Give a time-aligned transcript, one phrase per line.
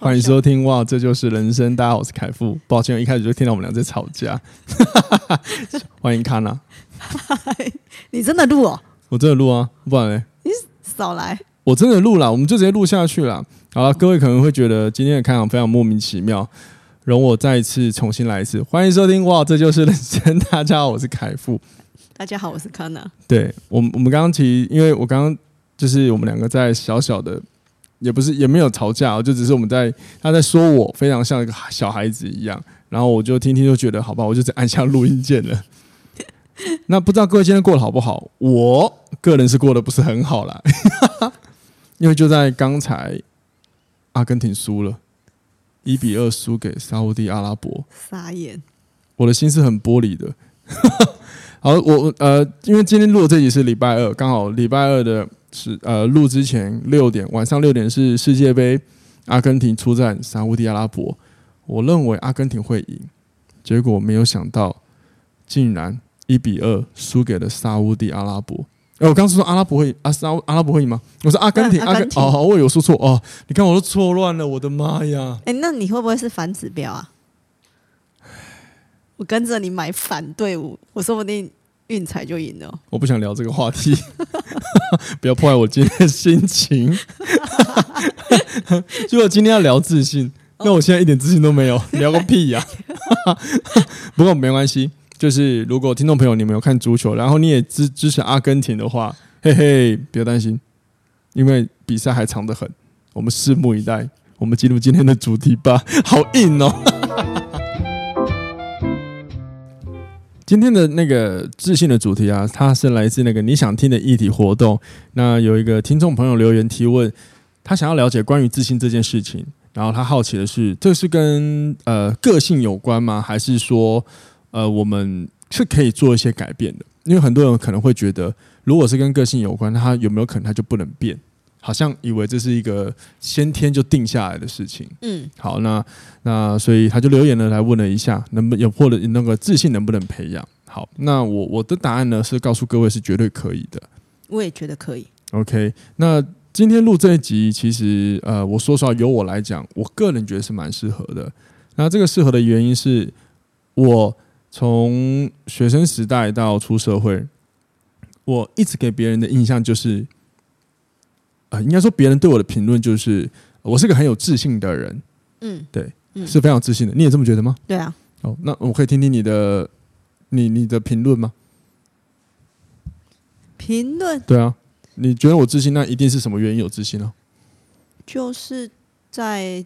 [0.00, 1.76] 欢迎收听哇，这就是人生。
[1.76, 2.58] 大家好，我是凯富。
[2.66, 4.40] 抱歉，我一开始就听到我们俩在吵架。
[6.02, 6.58] 欢迎康娜。
[8.10, 8.80] 你真的录哦？
[9.08, 10.24] 我真的录啊，不然呢？
[10.42, 10.50] 你
[10.82, 11.38] 少来。
[11.62, 13.44] 我真的录了，我们就直接录下去了。
[13.72, 16.48] 好了，各位可能会觉得今天的开场非常莫名其妙，
[17.04, 18.60] 容我再一次重新来一次。
[18.64, 20.38] 欢迎收听哇，这就是人生。
[20.50, 21.60] 大家好，我是凯富。
[22.16, 23.04] 大家好，我是康娜。
[23.28, 25.38] 对我们，我们刚刚提，因为我刚刚
[25.76, 27.40] 就是我们两个在小小的。
[28.04, 35.64] 也不是，也没有吵架，就只是我们在他在说我非常像一个小孩子一样，然后我就听听就觉得好吧，我就只按下录音键了。
[36.86, 38.30] 那不知道各位今天过得好不好？
[38.36, 40.62] 我个人是过得不是很好啦，
[41.96, 43.18] 因为就在刚才，
[44.12, 44.98] 阿根廷输了，
[45.84, 48.62] 一比二输给沙乌地阿拉伯，傻眼。
[49.16, 50.34] 我的心是很玻璃的。
[51.64, 55.26] 好，我呃，因为今天录的这集是礼拜二，刚好礼拜二的。
[55.56, 58.76] 是呃，录之前六点，晚上六点是世界杯，
[59.26, 61.16] 阿根廷出战沙乌地阿拉伯。
[61.64, 63.00] 我认为阿根廷会赢，
[63.62, 64.82] 结果没有想到，
[65.46, 68.66] 竟然一比二输给了沙乌地阿拉伯。
[68.98, 71.00] 哎、欸，我刚说阿拉伯会阿沙阿拉伯会赢吗？
[71.22, 73.22] 我说阿根廷，阿根廷哦，我有说错哦。
[73.46, 75.38] 你看我都错乱了，我的妈呀！
[75.44, 77.12] 哎、欸，那你会不会是反指标啊？
[79.16, 81.50] 我跟着你买反队伍，我说不定。
[81.88, 82.80] 运彩就赢了。
[82.88, 83.94] 我不想聊这个话题，
[85.20, 86.90] 不要破坏我今天的心情。
[89.12, 92.66] 如果今天要聊自信，那我现在一点自信都没有，聊个屁呀、
[93.26, 93.36] 啊！
[94.16, 100.58] 不过没关系，就是如果听众朋友你们有看足球，然后你也支支持阿根廷的话，嘿嘿，不要担心，
[101.34, 102.66] 因为比赛还长得很，
[103.12, 104.08] 我们拭目以待。
[104.38, 106.93] 我们进入今天的主题吧，好硬哦。
[110.46, 114.78] 今天的那个自信的主题啊，它是来自那个你想听的议题活动。
[115.14, 117.10] 那有一个听众朋友留言提问，
[117.62, 123.22] 他想要了解关于自信这件事情，然后他好奇的是，这是跟呃个性有关吗？
[123.22, 124.04] 还是说
[124.50, 126.84] 呃我们是可以做一些改变的？
[127.04, 128.34] 因为很多人可能会觉得，
[128.64, 131.18] 如果是跟个性有关，那他有没有可能他就不能变？
[131.66, 134.86] 好像以为这是一个先天就定下来的事情。
[135.00, 135.82] 嗯，好，那
[136.20, 140.46] 那所以他就留言了来问了一下，能不能或者那个自信能不能培养？
[140.66, 143.82] 好，那我我的答案呢是告诉各位是绝对可以的。
[144.28, 145.06] 我也觉得可以。
[145.32, 146.22] OK，那
[146.52, 151.32] 今天录这一集，其实呃，我说实话，由我来讲，我个人觉得是蛮适合的。
[151.76, 153.10] 那这个适合的原因是
[153.72, 154.14] 我
[154.50, 157.26] 从学生时代到出社会，
[158.26, 160.06] 我一直给别人的印象就是。
[161.60, 163.28] 应该说，别人对我的评论就是
[163.62, 165.02] 我是个很有自信的人。
[165.40, 165.92] 嗯，对，
[166.26, 166.94] 是非常自信的。
[166.94, 167.54] 你也这么觉得吗？
[167.66, 167.94] 对啊。
[168.22, 169.68] 哦，那我可以听听你的，
[170.30, 171.32] 你你的评论吗？
[173.58, 174.18] 评论？
[174.20, 174.54] 对啊，
[174.94, 177.12] 你觉得我自信，那一定是什么原因有自信呢？
[178.06, 178.70] 就是
[179.10, 179.64] 在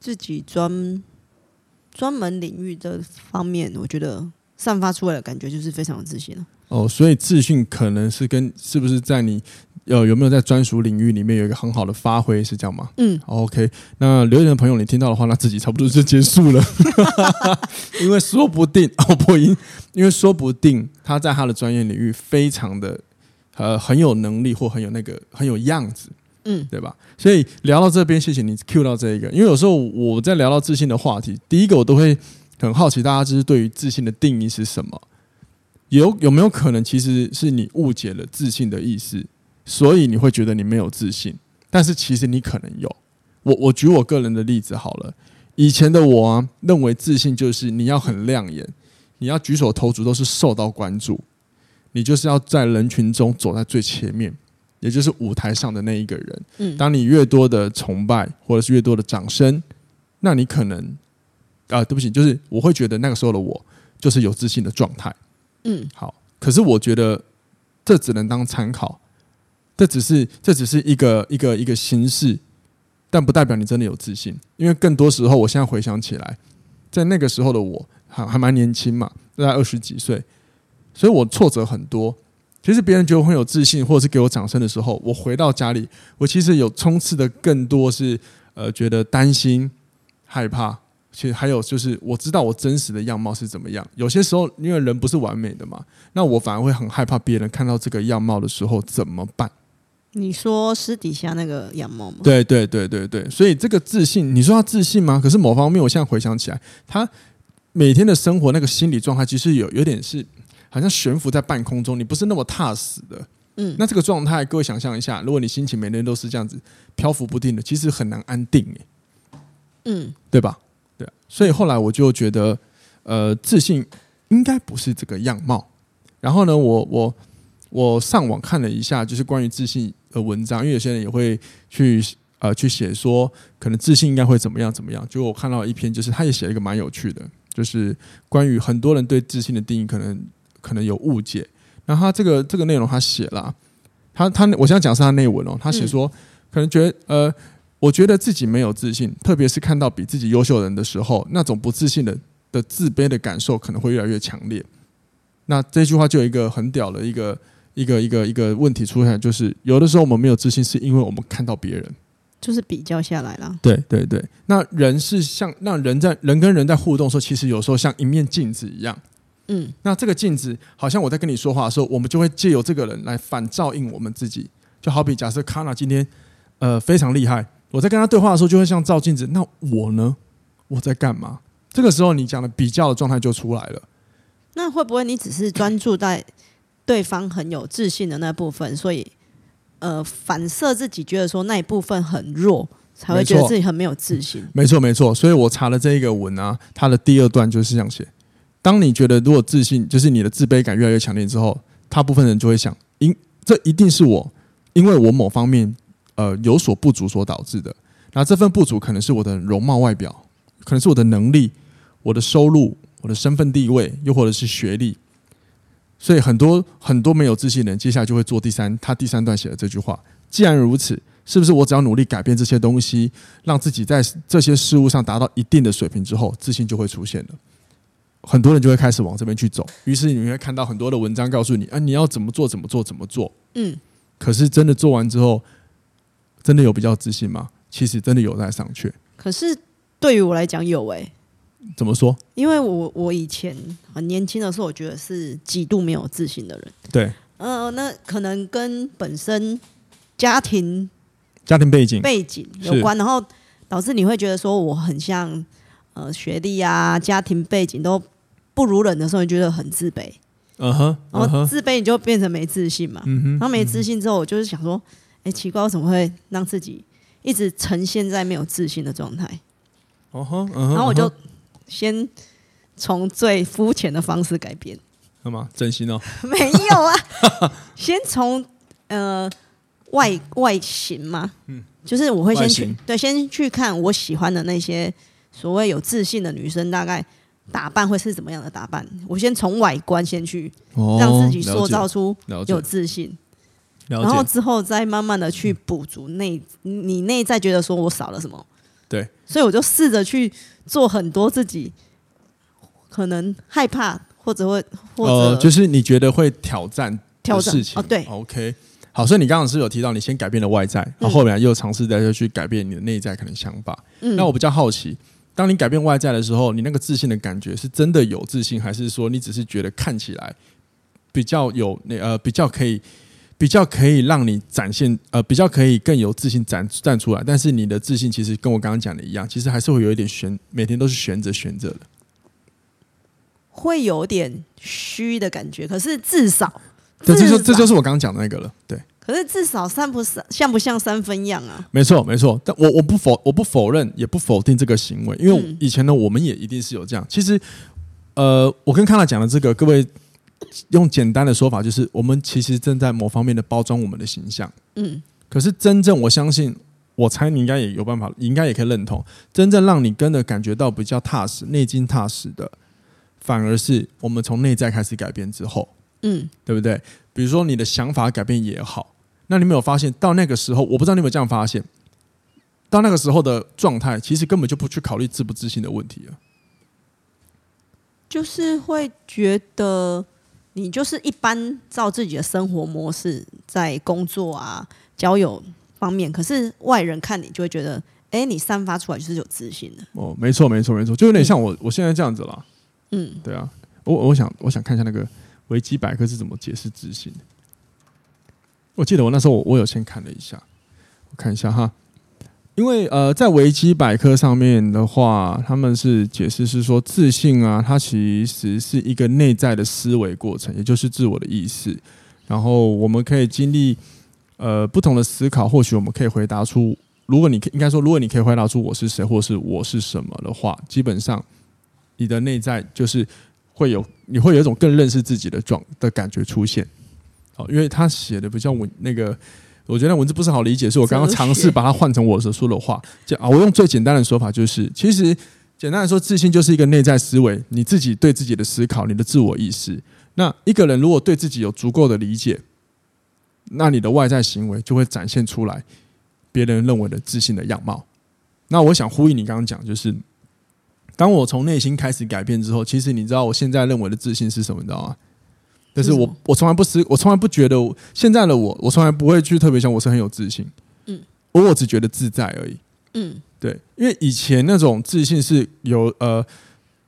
[0.00, 1.02] 自己专
[1.92, 6.46] 专门领域的方面，我觉得散发出来的感觉就是非常有自信了。
[6.72, 9.42] 哦，所以自信可能是跟是不是在你。
[9.86, 12.88] 呃有没有在专属领域里面有一个很好的发挥，是这样吗？
[12.98, 13.68] 嗯，OK。
[13.98, 16.64] 那留言的朋友，你听到的话，那自己差不多就结束了，
[18.00, 19.56] 因为说不定哦，破音，
[19.92, 22.96] 因为说不定他在他的专业领域非常的
[23.56, 26.10] 呃很有能力，或很有那个很有样子，
[26.44, 26.94] 嗯，对吧？
[27.18, 32.16] 所以聊到这边，谢谢你 cue 到这一个，因为有时候我在聊到自信的话题，第一个我都会
[32.60, 35.02] 很好奇，大家就是对于自信的定义是什么？
[35.98, 39.24] 有有没有可能，其实是你误解了自信的意思？
[39.66, 41.36] 所以你会觉得你没有自信，
[41.68, 42.96] 但是其实你可能有。
[43.42, 45.14] 我我举我个人的例子好了，
[45.54, 48.66] 以前的我啊，认为自信就是你要很亮眼，
[49.18, 51.20] 你要举手投足都是受到关注，
[51.92, 54.32] 你就是要在人群中走在最前面，
[54.80, 56.42] 也就是舞台上的那一个人。
[56.56, 59.62] 嗯，当你越多的崇拜或者是越多的掌声，
[60.20, 60.96] 那你可能
[61.68, 63.66] 啊，对不起，就是我会觉得那个时候的我
[64.00, 65.14] 就是有自信的状态。
[65.64, 67.22] 嗯，好，可是我觉得
[67.84, 69.00] 这只能当参考。
[69.76, 72.38] 这只是这只是一个一个一个形式，
[73.10, 74.38] 但不代表你真的有自信。
[74.56, 76.38] 因为更多时候，我现在回想起来，
[76.90, 80.22] 在那个时候的我还还蛮年轻嘛，大概二十几岁，
[80.94, 82.14] 所以我挫折很多。
[82.62, 85.88] 其实别人觉得我很有自信，或者是给我掌声的时候，我回到家里，
[86.18, 88.16] 我其实有冲刺的更多是
[88.54, 89.68] 呃觉得担心、
[90.24, 90.78] 害怕，
[91.12, 93.86] 其实还有就是，我知道我真实的样貌是怎么样。
[93.94, 99.50] 有些时候，因为人不是完美的嘛，那我反而会很害怕别人看到这个样貌的时候怎么办？
[100.14, 102.18] 你说私底下那个样貌吗？
[102.22, 105.20] 对对对对对，所以这个自信，你说他自信吗？
[105.22, 107.08] 可是某方面，我现在回想起来，他
[107.72, 110.24] 每天的生活那个心理状态，其实有有点是
[110.68, 113.26] 好像悬浮在半空中，你不是那么踏实的。
[113.56, 116.58] 嗯，那这个状态，各位想象一下，如果你心情每天都是这样子
[116.94, 118.80] 漂浮不定的，其实很难安定诶。
[119.84, 120.58] 嗯，对吧？
[120.98, 122.58] 对所以后来我就觉得，
[123.02, 123.84] 呃，自信
[124.28, 125.68] 应该不是这个样貌。
[126.20, 127.14] 然后呢，我我
[127.70, 132.04] 我上网看了一下，就是关于自信的文章，因为有些人也会去
[132.38, 135.04] 呃去写说，可能自信应该会怎么样怎么样。
[135.08, 137.22] 就我看到一篇，就是他也写了一个蛮有趣的，
[137.52, 137.96] 就是
[138.28, 140.24] 关于很多人对自信的定义可能
[140.60, 141.48] 可能有误解。
[141.84, 143.54] 然后他这个这个内容他写了，
[144.14, 146.06] 他他我现在讲是他内文哦，他写说
[146.50, 147.34] 可能觉得呃。
[147.82, 152.16] 我觉得自己没有自信，特别是看到比自己优秀的人的时候，那种不自信的
[152.52, 154.64] 的自卑的感受可能会越来越强烈。
[155.46, 157.36] 那这句话就有一个很屌的一个
[157.74, 161.84] 一个一个一个问题出现，就是有的时候我们没有自信，是因为我们看到别人，
[162.40, 163.58] 就是比较下来了。
[163.60, 168.96] 对对对，那人是像那人在人跟人在互动的时候，其实有时候像一面镜子一样。
[169.48, 174.48] 嗯，那这个镜子好像我在跟你说话的时候，我们就会借由这个人来反照应我们自己。
[174.80, 176.06] 就好比假设卡娜今天
[176.60, 177.44] 呃非常厉害。
[177.72, 179.26] 我在跟他对话的时候，就会像照镜子。
[179.32, 180.14] 那我呢？
[180.68, 181.40] 我在干嘛？
[181.72, 183.82] 这个时候，你讲的比较的状态就出来了。
[184.54, 186.24] 那会不会你只是专注在
[186.84, 189.10] 对方很有自信的那部分，所以
[189.80, 194.46] 呃反射自己觉得说那一部分很弱，才会觉得自己很没有自信？
[194.52, 195.14] 没错，没错。
[195.14, 198.06] 所以我查了这一个文啊，它的第二段就是这样写：
[198.60, 201.58] 当你觉得如果自信就是你的自卑感越来越强烈之后，
[201.88, 203.14] 大部分人就会想，因
[203.44, 204.32] 这一定是我，
[204.74, 205.74] 因为我某方面。
[206.14, 207.74] 呃，有所不足所导致的，
[208.12, 210.24] 那这份不足可能是我的容貌外表，
[210.62, 211.50] 可能是我的能力、
[212.02, 214.96] 我的收入、我的身份地位，又或者是学历。
[215.98, 219.98] 所以很多很多没有自信的人，接下来就会做第三，他第三段写的这句话。
[220.28, 223.10] 既然如此，是不是我只要努力改变这些东西，
[223.44, 227.28] 让自己在这些事物上达到一定的水平之后，自信就会出现了？
[228.22, 229.66] 很多人就会开始往这边去走。
[229.84, 233.32] 于是你会看到很多的文章告诉你，啊，你要怎么做，怎么做，怎么做。
[233.54, 233.74] 嗯。
[234.18, 235.42] 可是真的做完之后。
[236.42, 237.48] 真的有比较自信吗？
[237.70, 238.92] 其实真的有在商榷。
[239.16, 239.56] 可是
[239.98, 241.12] 对于我来讲，有诶、欸。
[241.76, 242.16] 怎么说？
[242.34, 243.56] 因为我我以前
[243.94, 246.72] 很年轻的时候，我觉得是极度没有自信的人。
[246.90, 247.12] 对。
[247.36, 249.58] 呃，那可能跟本身
[250.18, 250.90] 家庭
[251.44, 253.24] 家庭背景背景有关，然后
[253.68, 255.44] 导致你会觉得说我很像
[255.94, 258.02] 呃学历啊、家庭背景都
[258.54, 260.12] 不如人的时候，你觉得很自卑。
[260.58, 260.96] 嗯哼。
[261.12, 263.00] 然后自卑，你就变成没自信嘛。
[263.06, 263.30] 嗯哼。
[263.38, 264.82] 然后没自信之后，我就是想说。
[265.24, 266.84] 哎，奇怪，我怎么会让自己
[267.22, 269.40] 一直呈现在没有自信的状态？
[270.10, 271.10] 哦吼，然后我就
[271.66, 272.08] 先
[272.76, 274.78] 从最肤浅的方式改变。
[275.22, 275.48] 干嘛？
[275.54, 276.00] 整形哦？
[276.22, 276.94] 没有啊，
[277.76, 278.44] 先从
[278.88, 279.30] 呃
[279.92, 284.92] 外外形嘛，嗯，就是我会先去对，先去看我喜欢的那些
[285.30, 287.04] 所谓有自信的女生，大概
[287.52, 288.84] 打扮会是怎么样的打扮？
[289.06, 290.52] 我先从外观先去
[290.98, 292.16] 让自己塑造出
[292.48, 293.16] 有自信。
[293.88, 298.46] 然后之后再慢慢的去补足内，你内在觉得说我少了什么？
[298.88, 300.32] 对，所以我就试着去
[300.66, 301.72] 做很多自己
[302.88, 304.64] 可能害怕或者会
[304.96, 308.54] 或者、呃、就是你觉得会挑战挑战事情哦，对，OK，
[308.92, 313.82] 好，所以你刚刚是有提到你先改变了外在，然后后面又尝试再去改变你的内在可能想法。
[314.00, 314.96] 嗯，那我比较好奇，
[315.34, 320.34] 当你改变外在的时候，你那个自信的感觉是真的有自信，还是说你只是觉得看起来
[321.10, 322.80] 比较有那呃比较可以？
[323.42, 331.80] 比较可以让你展现，呃，比较可以更有自信展站出来，但是你的自信其实跟我刚刚讲的一样，其实还是会有一点悬，每天都是悬着悬着的，
[333.48, 335.66] 会有点虚的感觉。
[335.66, 336.60] 可是至少，
[337.00, 338.80] 这就这就是我刚刚讲的那个了，对。
[339.00, 341.68] 可是至少三不三像不像三分样啊？
[341.72, 342.40] 没错，没错。
[342.44, 347.04] 但我我不否我不否认，也不否定这个行为，因为以前呢，我们也一定是有这样。
[347.08, 347.40] 其实，
[348.14, 349.84] 呃，我跟康娜讲的这个，各位。
[350.70, 354.50] 用简单的说法，就是我们其实正在某方面的包装我们的形象。
[354.76, 356.54] 嗯，可是真正我相信，
[356.94, 362.50] 我猜你应该也有办法，你应该也可以认同，真正让你跟着感觉到比较踏实、内心踏实的，
[363.20, 365.68] 反而是我们从内在开始改变之后。
[366.02, 366.80] 嗯，对不对？
[367.12, 368.94] 比如说你的想法改变也好，
[369.28, 371.62] 那你没有发现到那个时候，我不知道你有没有这样发现，
[372.68, 376.18] 到那个时候的状态，其实根本就不去考虑自不自信的问题了，
[378.08, 380.04] 就是会觉得。
[380.54, 384.66] 你就是一般照自己的生活模式在工作啊、
[384.96, 385.42] 交友
[385.78, 389.84] 方面，可是外人看你就会觉得，哎，你散发出来就是有自信的。
[389.92, 392.44] 哦，没错，没错，没错，就有点像我、嗯、我现在这样子啦。
[392.90, 393.48] 嗯，对啊，
[393.84, 395.06] 我我想我想看一下那个
[395.48, 397.12] 维基百科是怎么解释自信。
[398.74, 400.42] 我记得我那时候我我有先看了一下，
[401.10, 401.72] 我看一下哈。
[402.54, 411.74] 因为呃，在维基百科上面的话，他们是解释是说，自信啊，它其实是一个内在的思维过程，也就是自我的意识。
[412.26, 413.74] 然后我们可以经历
[414.36, 421.24] 呃不同的思考，或许我们可以回答出，如果你应该说，如果你可以回答出我是谁，或是我是什么的话，基本上
[421.96, 423.06] 你的内在就是
[423.54, 426.66] 会有，你会有一种更认识自己的状的感觉出现。
[427.34, 429.16] 好，因为他写的比较稳那个。
[429.72, 432.80] 我觉得文字不是好理解，是我刚刚尝试把它换成我所说的话。
[433.06, 435.16] 就啊，我用最简单的说法，就是其实
[435.56, 439.82] 简单来说，自信就是一个内在思维，你自己对自己的思考，你的自我意识。
[440.16, 442.38] 那一个人如果对自己有足够的理解，
[443.52, 445.64] 那你的外在行为就会展现出来
[446.30, 447.86] 别人认为的自信的样貌。
[448.48, 449.94] 那我想呼应你刚刚讲，就是
[450.96, 454.60] 当我从内心开始改变之后，其实你知道我现在认为的自信是什么？
[454.60, 454.96] 你知道吗？
[455.74, 457.56] 但是我我从来不思，我从来不觉得
[457.94, 460.46] 现在的我，我从来不会去特别想我是很有自信，
[460.86, 461.00] 嗯，
[461.32, 462.56] 我我只觉得自在而已，
[462.94, 466.22] 嗯，对，因为以前那种自信是有呃，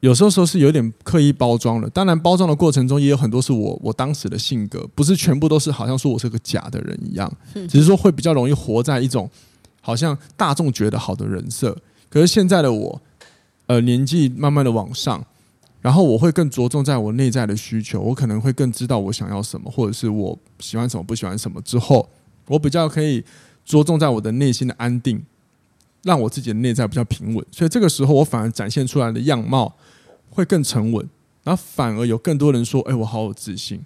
[0.00, 9.30] 有时候说是有点刻意包装的，当然包装的过程中也有很多是我我当时的性格，不是全部都是好像说我是个假的人一样，只是说会比较容易活在一种
[9.80, 11.74] 好像大众觉得好的人设，
[12.10, 13.00] 可是现在的我，
[13.66, 15.24] 呃，年纪慢慢的往上。
[15.84, 21.60] 然后我会更着重在我内在的需求，我可能会更知道我想要什么，或者是我喜欢什么、不喜欢什么。
[21.60, 22.08] 之后，
[22.46, 23.22] 我比较可以
[23.66, 25.22] 着重在我的内心的安定，
[26.02, 27.44] 让我自己的内在比较平稳。
[27.50, 29.76] 所以这个时候，我反而展现出来的样貌
[30.30, 31.06] 会更沉稳，
[31.42, 33.84] 然后反而有更多人说：“哎，我好有自信。”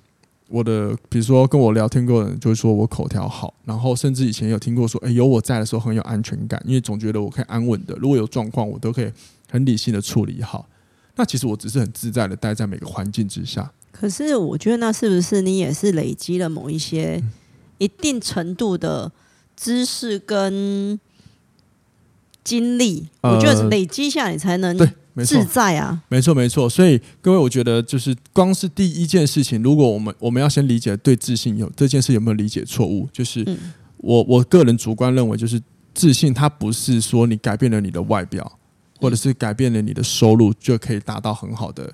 [0.48, 9.12] 我的比如说跟我聊天过的人就会说我口条好，然后甚至以前有听过说：“哎，有我在的时候很有安全感，因为总觉得我可以安稳的，如果有状况，我都可以
[9.50, 10.64] 很理性的处理好。”
[11.18, 13.70] 那其实我只是很自在的待在每个环境之下。
[13.92, 17.20] 可是我觉得那是不是你也是累积了某一些
[17.78, 19.10] 一定程度的
[19.56, 20.98] 知识跟
[22.44, 23.08] 经历？
[23.22, 24.78] 我觉得累积下来才能
[25.26, 26.00] 自在啊。
[26.08, 26.70] 没错，没错。
[26.70, 33.44] 所以各位，我觉得就是光是第一件事情，如果我们我们要先理解对自信有这件事有没有理解错误，就是
[33.96, 35.60] 我我个人主观认为，就是
[35.92, 38.57] 自信它不是说你改变了你的外表。
[38.98, 41.92] 或者是改变了你的收入，就可以达到很好的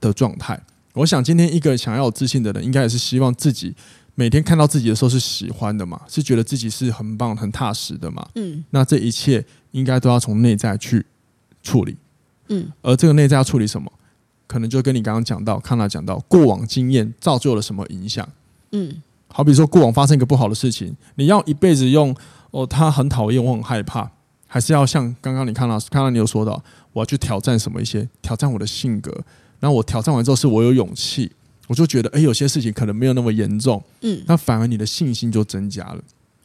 [0.00, 0.60] 的状态。
[0.94, 3.74] 我想今天一个想要有自信的人，应该也是希望自己
[4.14, 8.26] 每天看到自己的时候是喜欢的嘛，是觉得自己是很棒、很踏实的嘛。
[8.34, 11.04] 嗯，那这一切应该都要从内在去
[11.62, 11.96] 处理。
[12.48, 13.92] 嗯，而这个内在要处理什么，
[14.46, 18.26] 可能就跟你刚刚讲到，康纳讲到过往经验造就了什么影响。
[18.72, 22.16] 嗯，好比说过往发生一个不好的事情，你要一辈子用
[22.52, 24.10] 哦，他很讨厌，我很害怕。
[24.46, 26.62] 还是要像刚刚你看到，看到你有说到，
[26.92, 29.12] 我要去挑战什么一些，挑战我的性格。
[29.58, 31.32] 然后我挑战完之后，是我有勇气，
[31.66, 35.98] 我就觉得，哎，有些事情可能没有那么严重，嗯，那反而你的信心就增加了，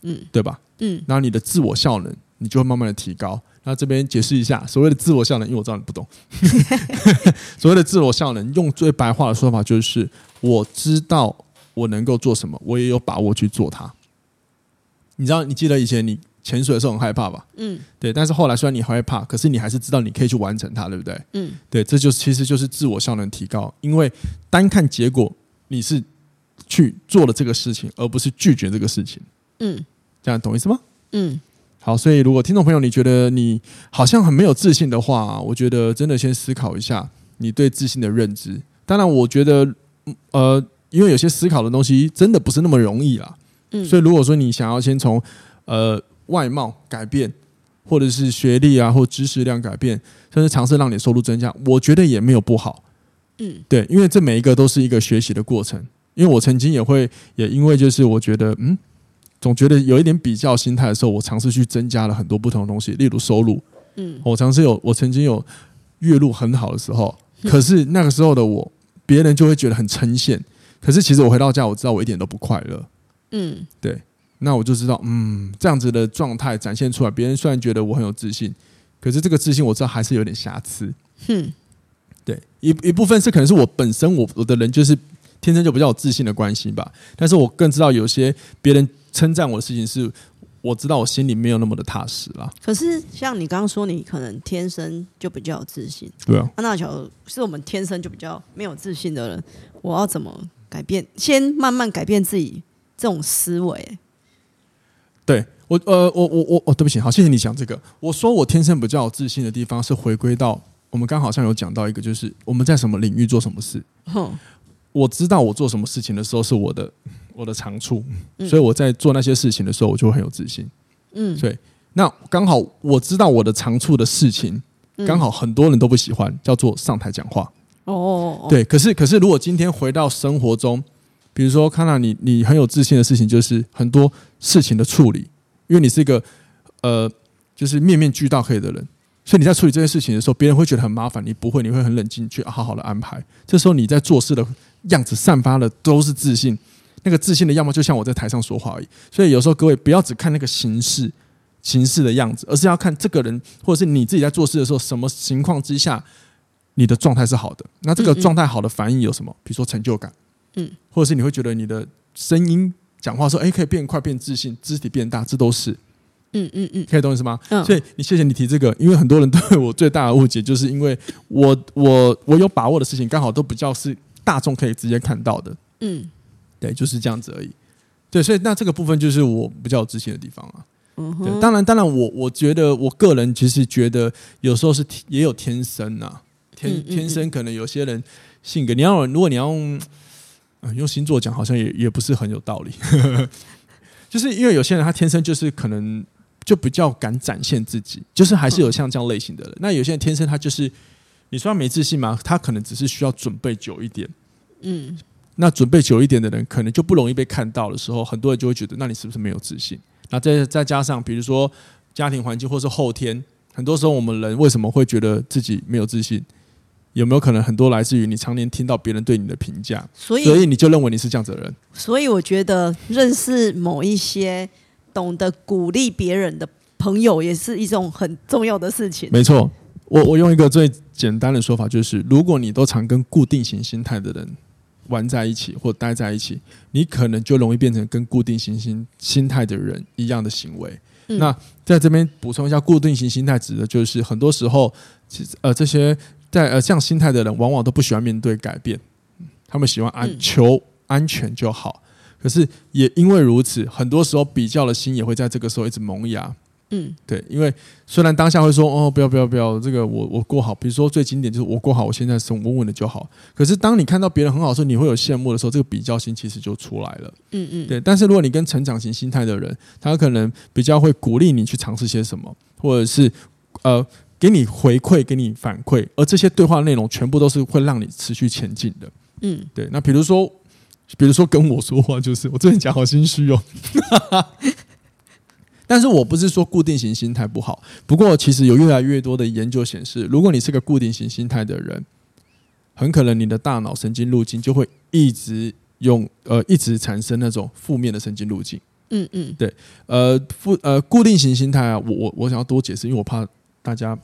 [0.03, 0.57] 嗯，对吧？
[0.79, 3.39] 嗯，然后你的自我效能，你就会慢慢的提高。
[3.63, 6.07] 那这边解释一下，所谓的自我效能，因为我知道你不懂，
[7.59, 11.35] 所谓的自我效能，用最白话的说法就是，我知道
[11.73, 13.93] 我能够做什么，我也有把握去做它。
[15.17, 16.17] 你知道，你记得以前你。
[16.43, 17.45] 潜水的时候很害怕吧？
[17.57, 18.11] 嗯，对。
[18.11, 21.21] 但是后来虽然你害怕，可是你还是知道你可以去完成它，对不对？
[21.33, 21.83] 嗯，对。
[21.83, 24.11] 这就是其实就是自我效能提高，因为
[24.49, 25.31] 单看结果，
[25.67, 26.01] 你是
[26.67, 29.21] 去做了这个事情，而不是拒绝这个事情。
[29.59, 29.85] 嗯，
[30.23, 30.79] 这样懂意思吗？
[31.11, 31.39] 嗯，
[31.79, 31.95] 好。
[31.95, 37.07] 所以如果听众朋友你觉得你好像很没有自信的话，我觉得真的先思考一下
[37.37, 38.59] 你对自信的认知。
[38.85, 39.75] 当然，我觉得
[40.31, 43.35] 呃，因为有些思考的东西真的不是那么容易啦。
[43.71, 45.21] 嗯，所以如果说你想要先从
[45.65, 46.01] 呃。
[46.31, 47.31] 外貌改变，
[47.85, 50.01] 或者是学历啊，或知识量改变，
[50.33, 52.83] 甚至尝试让你收入增加，我觉得也没有不好。
[53.37, 55.85] 嗯，对，因为这每一个都是一个学习的过程。
[56.13, 58.77] 因为我曾经也会，也因为就是我觉得，嗯，
[59.39, 63.61] 总觉得有一点比较心态的时候，我尝试去增加了很多不同的东西，例如收入。
[63.95, 65.43] 嗯，我尝试有，我曾经有
[65.99, 68.71] 月入很好的时候，可是那个时候的我，
[69.05, 70.37] 别人就会觉得很称羡。
[70.81, 72.85] 可是其实我回到家，我知道我一点都不快乐。
[73.31, 74.01] 嗯，对。
[74.43, 78.53] 那我就知道，嗯，这样子的状态展现出来，别人虽然觉得我很有自信，
[78.99, 80.91] 可是这个自信我知道还是有点瑕疵。
[81.27, 81.53] 哼，
[82.25, 84.97] 对，一一部分是可能是我本身我我的人就是
[85.39, 88.33] 天生就比较有自信的关系吧，但是我更知道有些
[88.63, 90.11] 别人称赞我的事情是，
[90.61, 92.51] 我知道我心里没有那么的踏实啦。
[92.63, 96.49] 可是像你刚刚说，你可能天生就比较有自信，对啊。
[96.57, 99.43] 那假如是我们天生就比较没有自信的人，
[99.83, 100.35] 我要怎么
[100.67, 101.05] 改变？
[101.15, 102.63] 先慢慢改变自己
[102.97, 103.99] 这种思维。
[105.31, 107.79] 对，我呃，我我我哦，对不起，好，谢谢你讲这个。
[108.01, 113.81] 我说我天生比较有自信的地方是回归到我们刚好像有讲到一个，就是我们在什么领域做什么事。
[114.07, 114.29] 哼，
[114.91, 116.91] 我知道我做什么事情的时候是我的
[117.33, 118.03] 我的长处，
[118.49, 120.69] 所以我在做那些事情的时候，我就会很有自信。
[121.13, 121.57] 嗯，对。
[121.93, 124.61] 那刚好我知道我的长处的事情，
[125.07, 127.49] 刚好很多人都不喜欢，叫做上台讲话。
[127.85, 128.63] 哦，对。
[128.65, 130.83] 可是可是，如果今天回到生活中，
[131.33, 135.27] 比如说看到你你很有自信的事情，就是很多事情的处理。
[135.67, 136.21] 因为你是一个
[136.81, 137.09] 呃，
[137.55, 138.87] 就是面面俱到可以的人，
[139.23, 143.23] 所以你在处理这件事情的时候，别人会觉得很麻烦，你不会，你会很冷静去好好的安排。
[143.47, 144.45] 这时候你在做事的
[144.89, 146.57] 样子散发的都是自信，
[147.03, 148.87] 那个自信的样貌就像我在台上说话而已。
[149.09, 151.09] 所以有时候各位不要只看那个形式
[151.61, 156.03] 形式的样子，而是要看这个人或者是你自己在做事的时候，什么情况之下
[156.73, 157.63] 你的状态是好的。
[157.83, 159.33] 那这个状态好的反应有什么？
[159.43, 160.11] 比如说成就感，
[160.55, 162.73] 嗯，或者是你会觉得你的声音。
[162.99, 165.71] 讲话说，哎，可以变快，变自信，肢体变大，这都是，
[166.33, 167.39] 嗯嗯嗯，可以懂意思吗？
[167.49, 170.95] 嗯，所以你谢谢你提这个，因为很多人对我最大的误解，就是因为
[171.27, 176.07] 我我我有把握的事情，刚好都比较是大众可以直接看到的，嗯，
[176.59, 177.49] 对，就是这样子而已。
[178.11, 180.63] 对，所以那这个部分就是我比较有自信的地方啊。
[180.97, 186.21] 嗯当然当然我，我我觉得我个人其实觉得有时候是也有天生啊，
[186.55, 188.03] 天天生可能有些人
[188.43, 189.81] 性格，你要如果你要用。
[190.75, 192.71] 用星座讲好像也也不是很有道理，
[194.09, 196.05] 就是因为有些人他天生就是可能
[196.45, 199.53] 就比较敢展现自己，就是还是有像这样类型的人。
[199.59, 200.71] 那有些人天生他就是
[201.29, 202.19] 你说他没自信吗？
[202.23, 204.07] 他可能只是需要准备久一点。
[204.61, 204.97] 嗯，
[205.35, 209.79] 那准备久一点的人，可能就不容易被看到的时候，很多人就会觉得，那你是不是没有自信？
[210.09, 211.51] 那再再加上比如说
[211.93, 216.23] 家庭环境或是后天，很多时候我们人为什么会觉得自己没有自信？
[216.93, 221.55] 有没有可能很多来自于你常年听到别人对你的评价，所以所以你就认为你是这样子的人？
[221.71, 224.49] 所以我觉得认识某一些
[224.93, 226.45] 懂得鼓励别人的
[226.77, 229.09] 朋友，也是一种很重要的事情。
[229.09, 229.49] 没错，
[229.85, 234.37] 我我用一个最简单的说法，就是如果你都常跟固定型心态的人
[234.89, 240.77] 玩在一起或待在一起，你可能就容易变成跟固定型心心态的人一样的行为。
[241.07, 244.73] 嗯、那在这边补充一下，固定型心态指的就是很多时候，
[245.07, 245.97] 其实呃这些。
[246.31, 248.79] 在呃，这样心态的人往往都不喜欢面对改变，
[249.47, 251.83] 他们喜欢安求安全就好。
[252.17, 256.33] 可是也因为如此，很多时候比较的心也会在这个时候一直萌芽。
[256.73, 257.53] 嗯，对，因为
[257.85, 260.55] 虽然当下会说哦，不要不要不要，这个我我过好。
[260.55, 263.09] 比如说最经典就是我过好，我现在生稳稳的就好。
[263.33, 267.13] 可是当你看到别人很好的时候，你会有羡慕的时候，这个比较心其实就出来了。
[267.31, 267.81] 嗯嗯，对。
[267.81, 273.11] 但是如果你跟成长型心态的人，他可能比较会鼓励你去尝试些什么，或者是
[273.63, 273.85] 呃。
[274.21, 278.87] 给你回馈，给你反馈，而这些对话内容全部都是会让你持续前进的。
[279.21, 279.67] 嗯，对。
[279.71, 280.31] 那比如说，
[280.95, 283.43] 比如说跟我说话， 就是我最近讲好心虚哦。
[285.65, 291.83] 但是我不是说固定型心态不好，不过其实有越来越多的研究显示，如果你是个固定型心态的人，
[292.75, 298.61] 很可能你的大脑神经路径就会一直用呃一直产生那种负面的神经路径。
[298.91, 299.51] 嗯嗯，对。
[299.87, 303.27] 呃，负呃固定型心态啊，我我我想要多解释，因为我怕
[303.63, 303.97] 大家。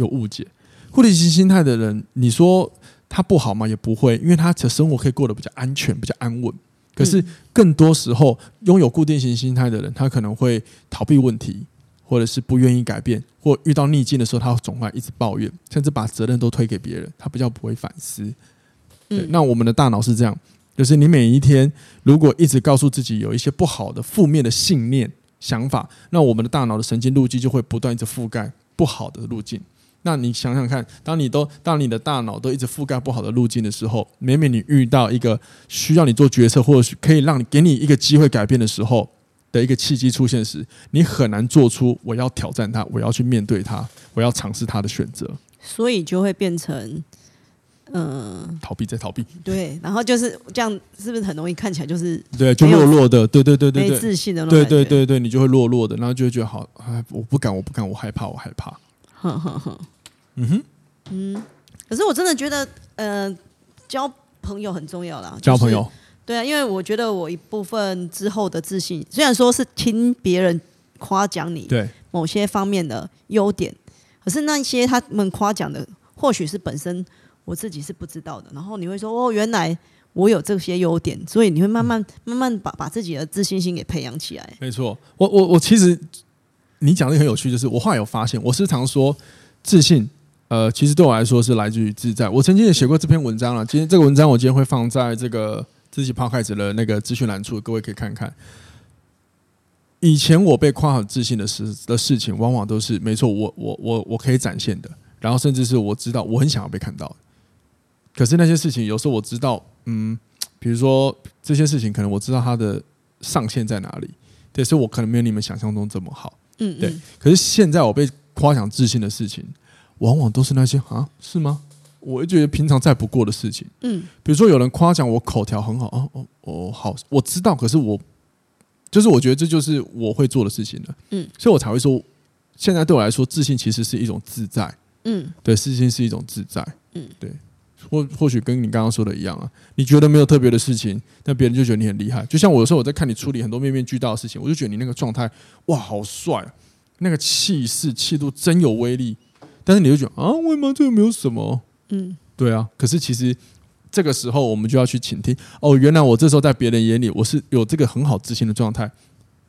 [0.00, 0.46] 有误解，
[0.90, 2.70] 固定型心态的人，你说
[3.08, 3.68] 他不好吗？
[3.68, 6.52] 也不会，因为他的生活可以过得比较安全、比较安稳。
[6.94, 11.64] 可是更多时候，拥有固定型心态的人，他可能会逃避问题，
[12.04, 17.10] 或者是不愿意改变，或遇到逆境的时候，他总会一直抱怨，甚至把责任都推给别人。
[17.16, 18.34] 他比较不会反思。
[19.08, 20.36] 对，那我们的大脑是这样，
[20.76, 29.58] 就是你每一天如果一直告诉自己有一些不好的、负面的信念、想法，那我们的大脑的神经路径就会不断一直覆盖不好的路径。
[30.02, 39.08] 那你想想看，当你都当你的大脑都一直覆盖不好的路径的时候，每每你遇到一个需要你做决策，或者是可以让你给你一个机会改变的时候
[39.52, 45.28] 的一个契机出现时，你很难做出我要挑战它，我要去面对它，我要尝试它的选择。
[45.62, 46.74] 所以就会变成，
[47.92, 49.22] 嗯、呃，逃避再逃避。
[49.44, 58.74] 对，然后就是这样，是不是很容易看起来就是对，就弱弱的，对对对对对，没自信的，对对对对，你就会弱弱的，然后就会觉得好，哎，我不敢，我不敢，我害怕，我害怕。
[59.20, 59.78] 哼哼哼，
[60.36, 60.64] 嗯哼，
[61.10, 61.42] 嗯，
[61.88, 63.36] 可是我真的觉得，呃，
[63.86, 65.36] 交朋友很重要啦。
[65.42, 65.86] 交朋友，
[66.24, 70.58] 对啊，因为我觉得我一部分之后的自信，虽然说是听别人
[70.98, 73.74] 夸奖你对某些方面的优点，
[74.24, 77.04] 可是那些他们夸奖的，或许是本身
[77.44, 78.50] 我自己是不知道的。
[78.54, 79.76] 然后你会说，哦，原来
[80.14, 84.56] 我有这些优点，所以你会慢慢慢慢把把自己的自信心给培养起来。
[84.58, 86.00] 没错，我我我其实。
[86.80, 89.16] 你讲的很有趣，就是我后来有发现，我时常说
[89.62, 90.08] 自信，
[90.48, 92.28] 呃，其实对我来说是来自于自在。
[92.28, 98.34] 我曾经也写过这篇文章了，今天这个文章我今天会放在这个自己 Podcast 的那个资讯栏处，各位可以看看。
[100.00, 104.90] 以前我被夸很自信的事的事情，往往都是没错，我我我我可以展现的，
[105.20, 107.14] 然后甚至是我知道我很想要被看到。
[108.16, 110.18] 可是那些事情，有时候我知道，嗯，
[110.58, 112.82] 比如说这些事情，可能我知道它的
[113.20, 114.08] 上限在哪里，
[114.54, 116.94] 对，所以我可能没有你们想象中这么好，嗯，嗯，对。
[117.18, 119.44] 可是现在我被夸奖自信的事情，
[119.98, 121.60] 往往都是那些啊，是吗？
[121.98, 128.00] 我觉得平常再不过的事情，嗯，比如说有人夸奖我口条很好，哦哦哦，好，我知道，可是我。
[128.90, 132.02] 就是我觉得这就是我会做的事情了，嗯，所以我才会说，
[132.56, 136.60] 现在对我来说，自信其实是一种自在，嗯，对，自信是一种自在，
[136.94, 137.30] 嗯，对，
[137.88, 142.26] 或或许跟你刚刚说的一样啊，你觉得没有特别的事情，但别人就觉得你很厉害。
[142.26, 145.30] 就像我有时候我在看你处理很多面面俱到的事情，我就觉得你那个状态，
[145.66, 146.52] 哇，好帅啊，
[146.98, 149.16] 那个气势气度真有威力。
[149.62, 151.62] 但是你就觉得啊，为什么这又没有什么？
[151.90, 153.36] 嗯，对啊，可是其实。
[153.92, 155.36] 这个时候，我们就要去倾听。
[155.60, 158.88] 哦，原来我这时候在别人眼里，我是有这个很好自信的状态。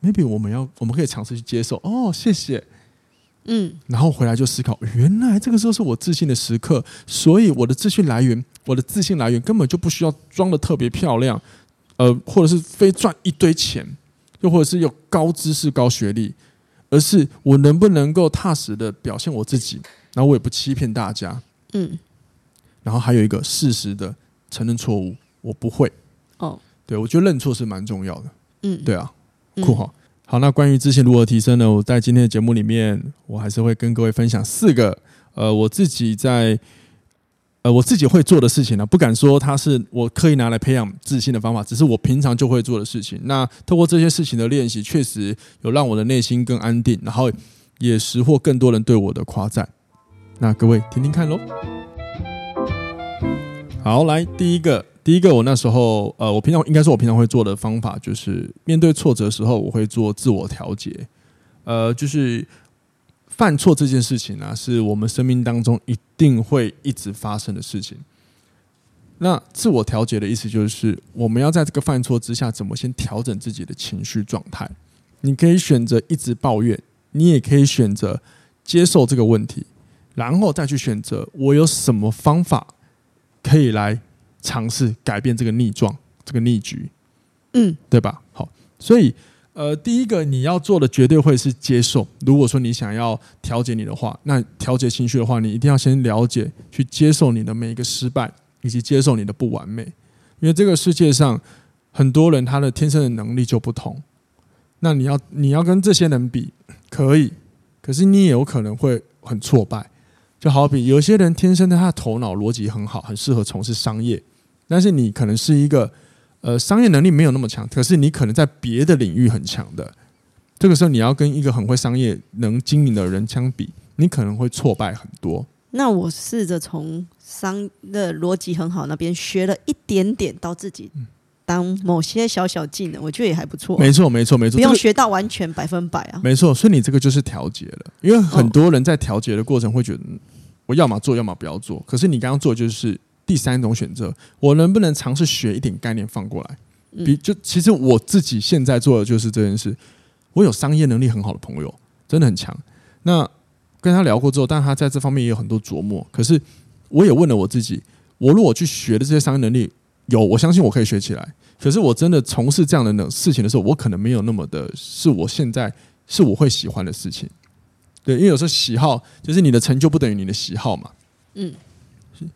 [0.02, 1.76] Maybe 我们要，我们可以尝试去接受。
[1.84, 2.64] 哦，谢谢。
[3.44, 11.40] 嗯，然后回来就思考，原来这个时候是我自信的时刻，所以我的自信来源，我的自信来源根本就不需要装的特别漂亮，
[11.96, 13.96] 呃，或者是非赚一堆钱，
[14.40, 16.34] 又或者是有高知识、高学历，
[16.90, 19.80] 而是我能不能够踏实的表现我自己，
[20.14, 21.42] 然后我也不欺骗大家。
[21.72, 21.98] 嗯，
[22.82, 24.14] 然后还有一个事实的。
[24.52, 25.90] 承认错误，我不会。
[26.36, 28.30] 哦，对，我觉得认错是蛮重要的。
[28.64, 29.10] 嗯，对啊，
[29.62, 29.90] 酷哈。
[30.32, 31.70] 好，那关于自信如何提升呢？
[31.70, 34.96] 我在今天的节目里面，我还是会跟各位分享四个
[35.34, 36.58] 呃，我自己在
[37.60, 38.86] 呃我自己会做的事情呢。
[38.86, 43.20] 不敢说它是我刻意拿来培养自信的方法，只是我平常就会做的事情。
[43.24, 47.30] 那透过这些事情的练习，确实有让我的内心更安定，然后
[47.78, 49.68] 也识获更多人对我的夸赞。
[50.38, 51.38] 那各位听听看喽。
[53.84, 61.08] 好，来第一个，第一个，我那时候，呃，我平常应该说，我平常会做的方法就是，面对挫折的时候，我会做自我调节。
[61.64, 62.46] 呃，就是
[63.26, 67.98] 犯错这件事情呢、啊，是我们生命当中一定会一直发生的事情。
[69.18, 74.70] 那自我调节的意思就是，我们要在这个犯错之下，怎么先调整自己的情绪状态？
[75.22, 78.20] 你可以选择一直抱怨，你也可以选择
[78.64, 79.66] 接受这个问题，
[80.14, 82.66] 然后再去选择我有什么方法。
[83.42, 84.00] 可以来
[84.42, 86.90] 尝试改变这个逆状，这个逆局，
[87.54, 88.20] 嗯，对吧？
[88.32, 88.46] 好，
[88.78, 89.14] 所以
[89.54, 92.06] 呃，第一个你要做的绝对会是接受。
[92.26, 99.82] 如果说你想要调节你的话，那调节情绪的话，你一定要先了解，去接受你的每一个失败，以及接受你的不完美。
[100.40, 101.40] 因为这个世界上
[101.92, 104.02] 很多人他的天生的能力就不同，
[104.80, 106.52] 那你要你要跟这些人比，
[106.90, 107.32] 可以，
[107.80, 109.90] 可是你也有可能会很挫败。
[110.40, 114.20] 就好比有些人天生的他的头脑逻辑很好，很适合从事商业，
[114.72, 115.92] 但是你可能是一个
[116.40, 119.92] 呃商业能力没有那么强，可是你可能在别的领域很强的，
[120.58, 125.46] 这个时候你要跟一个很会商业能经营的人相比，你可能会挫败很多。
[125.72, 130.90] 那我试着从商的逻辑很好那边学了一点点到自己。
[131.44, 133.76] 当某些小小技能，我觉得也还不错。
[133.76, 136.20] 没错，没错，没错，不用学到完全百分百啊。
[136.22, 140.00] 没错，所以你这个就是调节了，因为很多人在调节的过程会觉得，
[140.66, 141.82] 我要么做，要么不要做。
[141.86, 147.04] 可是你刚刚做的就是第三种选择，我能不能尝试学一点概念放过来？
[147.04, 149.76] 比就其实我自己现在做的就是这件事。
[150.32, 151.74] 我有商业能力很好的朋友，
[152.08, 152.56] 真的很强。
[153.02, 153.28] 那
[153.80, 156.06] 跟他聊过之后，但他在这方面也有很多琢磨。
[156.10, 156.40] 可是
[156.88, 157.82] 我也问了我自己，
[158.18, 159.70] 我如果去学的这些商业能力。
[160.06, 161.34] 有，我相信我可以学起来。
[161.60, 165.72] 可是我真的从事这样的事情的时候，我可能没有那么的，是我现在
[166.08, 167.30] 是我会喜欢的事情。
[168.02, 170.90] 对，因为有时候喜好就是你的成就不等于你的喜好嘛。
[171.34, 171.54] 嗯。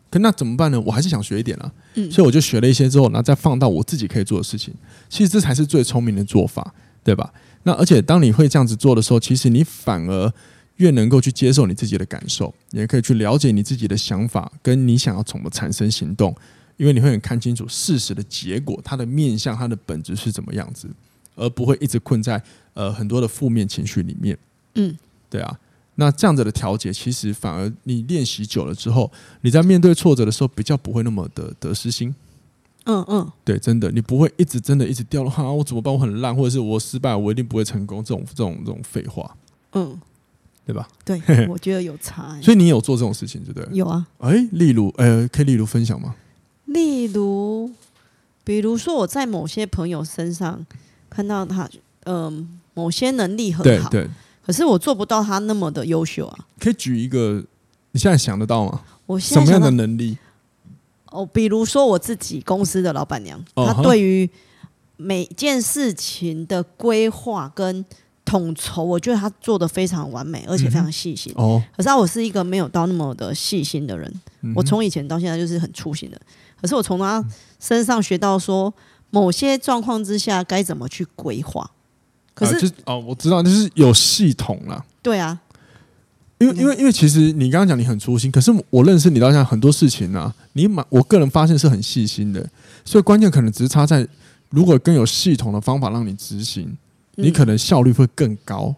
[0.09, 0.79] 可那怎么办呢？
[0.81, 1.71] 我还是想学一点啊。
[1.95, 2.11] 嗯。
[2.11, 4.73] 所以我就学了一些之后，然后再放到我自己可以做的事情。
[5.09, 7.33] 其实这才是最聪明的做法，对吧？
[7.63, 10.31] 那而且当你会这样子做的时候，其实你反而
[10.77, 16.35] 越能够去接受你自己的感受，也可以去了解你自己的想法，跟你想要怎么产生行动。
[16.77, 20.87] 因为你会很看清楚事实的结果，它的面向、它的本质是怎么样子，
[21.35, 22.39] 而不会一直困在
[22.75, 24.37] 呃很多的负面情绪里面。
[24.75, 24.95] 嗯，
[25.27, 25.59] 对啊。
[25.99, 32.13] 那这样子的调节，其实反而你练习久了之后，你在面对挫折的时候，比较不会那么的得失心。
[32.85, 35.93] 嗯嗯，对，真的，你不会一直真的一直掉落哈，我怎么办？
[35.93, 38.01] 我很烂，或者是我失败，我一定不会成功。
[38.01, 39.35] 这种这种这种废话，
[39.73, 39.99] 嗯，
[40.65, 40.87] 对吧？
[41.03, 42.41] 对，我觉得有差、欸。
[42.41, 43.67] 所以你有做这种事情，对不对？
[43.75, 44.07] 有啊。
[44.19, 46.15] 哎，例如，呃，可以例如分享吗？
[46.65, 47.69] 例如，
[48.45, 50.65] 比如说我在某些朋友身上
[51.09, 51.69] 看到他，
[52.05, 54.09] 嗯、呃，某些能力很好，对，对，
[54.47, 56.47] 可是我做不到他那么的优秀啊。
[56.57, 57.43] 可以举一个，
[57.91, 58.81] 你现在想得到吗？
[59.05, 60.17] 我现在什么样的能力？
[61.11, 64.29] 哦，比如说我自己公司的老板娘，她对于
[64.95, 67.85] 每件事情的规划跟
[68.23, 71.33] 统筹，我觉得她做的非常完美，而且非常细心。
[71.35, 74.21] 哦，可是我是一个没有到那么的细心的人。
[74.41, 76.19] 嗯、我从以前到现在就是很粗心的。
[76.59, 77.23] 可是我从她
[77.59, 78.73] 身上学到说，
[79.09, 81.69] 某些状况之下该怎么去规划。
[82.37, 84.85] 可是、哦，我知道，就是有系统了。
[85.01, 85.39] 对啊，
[86.37, 92.47] 因为因为因为其实你刚刚讲你很粗心，可是我认识你到现在很多事情呢、啊，你蛮我个人发现是很细心的。
[92.85, 94.07] 所以关键可能只是差在，
[94.51, 96.77] 如果更有系统的方法让你执行，
[97.15, 98.75] 你可能效率会更高。